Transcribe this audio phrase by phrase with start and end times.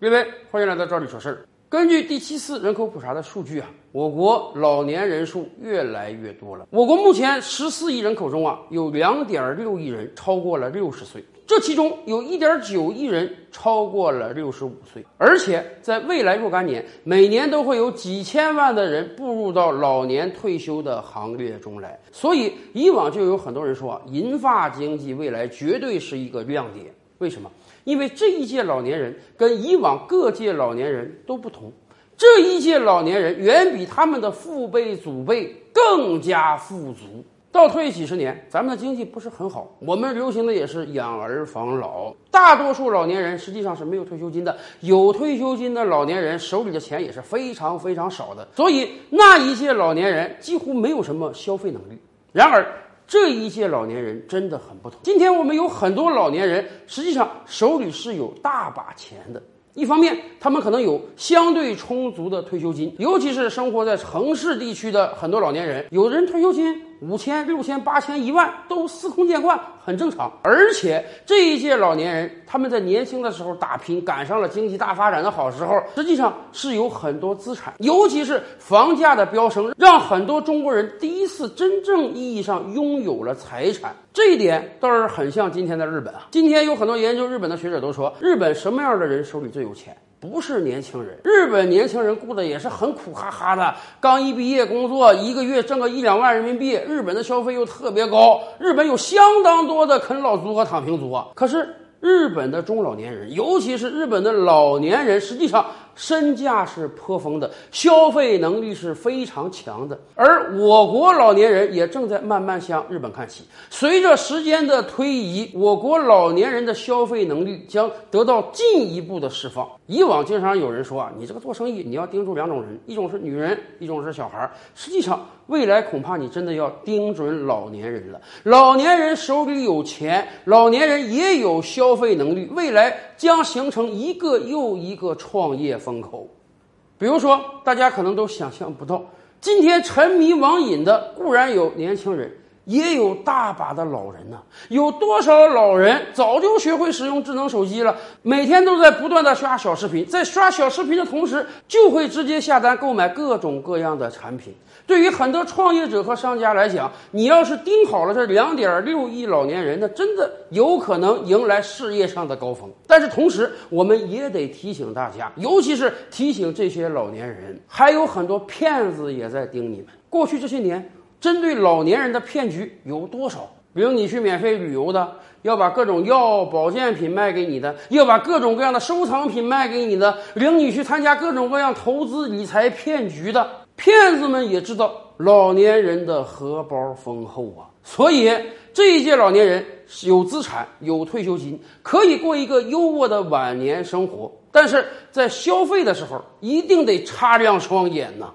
[0.00, 1.44] 各位，欢迎来到赵里说事儿。
[1.68, 6.66] 根据第七次人口普查的数据啊，我国老年人数越来越多了。
[6.70, 22.00] 我国目前十四亿人口中啊，有两点六亿人超过了六十岁，这其中有一点九亿人超过了六十五岁，而且在未来若干年，每年都会有几千万的人步入到老年退休的行列中来。
[22.10, 26.86] 所以，以往就有很多人说啊，银发经济未来绝对是一个亮点。
[27.20, 27.50] 为什么？
[27.84, 31.70] 因为这一届老年人跟以往各届老年人都不同，
[32.16, 37.24] 这一届老年人远比他们的父辈祖辈更加富足。
[37.52, 51.98] 倒退几十年，咱们的经济不是很好，我们流行的也是养儿防老，大多数老年人实际上是没有退休金的，有退休金的老年人手里的钱也是非常非常少的，所以那一届老年人几乎没有什么消费能力。
[52.32, 52.64] 然而，
[53.10, 54.96] 这一届老年人真的很不同。
[55.02, 59.42] 今天我们有很多老年人，实际上手里是有大把钱的。
[59.74, 66.72] 一方面，他们可能有相对充足的退休金，尤其是生活在城市地区的很多老年人，有人退休金。
[67.00, 70.30] 五千、六千、八千、一万都司空见惯，很正常。
[70.42, 77.72] 而且这一届老年人，他们在年轻的时候打拼，赶上了经济大发展的好时候，实际上是有很多资产。
[77.78, 83.94] 尤其是房价的飙升，让很多中国人第一次真正意义上拥有了财产。
[84.12, 86.28] 这一点倒是很像今天的日本啊。
[86.30, 89.96] 今天有很多研究日本的学者都说，日本什么样的人手里最有钱？
[90.20, 93.74] 不是年轻人，日本年轻人过得也是很苦哈哈的。
[93.98, 101.28] 刚一毕业工作，一个月挣个一两万人民币，日本的消费又特别高，日本有相当多的啃老族和躺平族啊。
[101.34, 105.64] 可是日本的中老年人，尤其是日本的老年人，实际上。
[105.94, 113.44] 身价是颇丰的，消费能力是非常强的，而我国老年人也正在慢慢向日本看齐。
[113.68, 119.68] 随着时间的推移，我国老年人的消费能力将得到进一步的释放。
[119.86, 124.48] 以往经常有人说啊，你这个做生意你要盯住两种人，一种是女人，一种是小孩。
[124.74, 128.20] 实际上，未来恐怕你真的要盯准老年人了。
[128.44, 135.76] 老年人手里有钱，老年人也有消费能力，未来将形成一个又一个创业。
[135.76, 136.26] 风口，
[136.96, 139.04] 比如说，大家可能都想象不到，
[139.42, 142.34] 今天沉迷网瘾的固然有年轻人，
[142.70, 144.40] 也有大把的老人呢。
[144.68, 154.54] 有多少老人早就学会使用智能手机了，每天都在不断的刷小视频，在刷小视频的同时，就会直接下单购买各种各样的产品。
[154.86, 162.70] 对于很多创业者和商家来讲，你要是盯好了这两点六亿老年人，那真的有可能迎来事业上的高峰。
[162.86, 169.86] 但是同时，我们也得提醒大家，尤其是提醒这些老年人，还有很多骗子也在盯你们。
[170.08, 173.50] 过去这些年，针对老年人的骗局有多少？
[173.72, 183.48] 比如你去免费旅游的，要把各种药保健品卖给你的，要把各种各样的收藏品卖给你的，领你去参加各种各样投资理财骗局的。
[183.76, 188.28] 骗子们也知道老年人的荷包丰厚啊，所以
[188.74, 189.64] 这一届老年人
[190.02, 194.30] 有资产、有退休金，可以过一个优渥的晚年生活。
[194.50, 198.32] 但是在消费的时候，一定得擦亮双眼呐。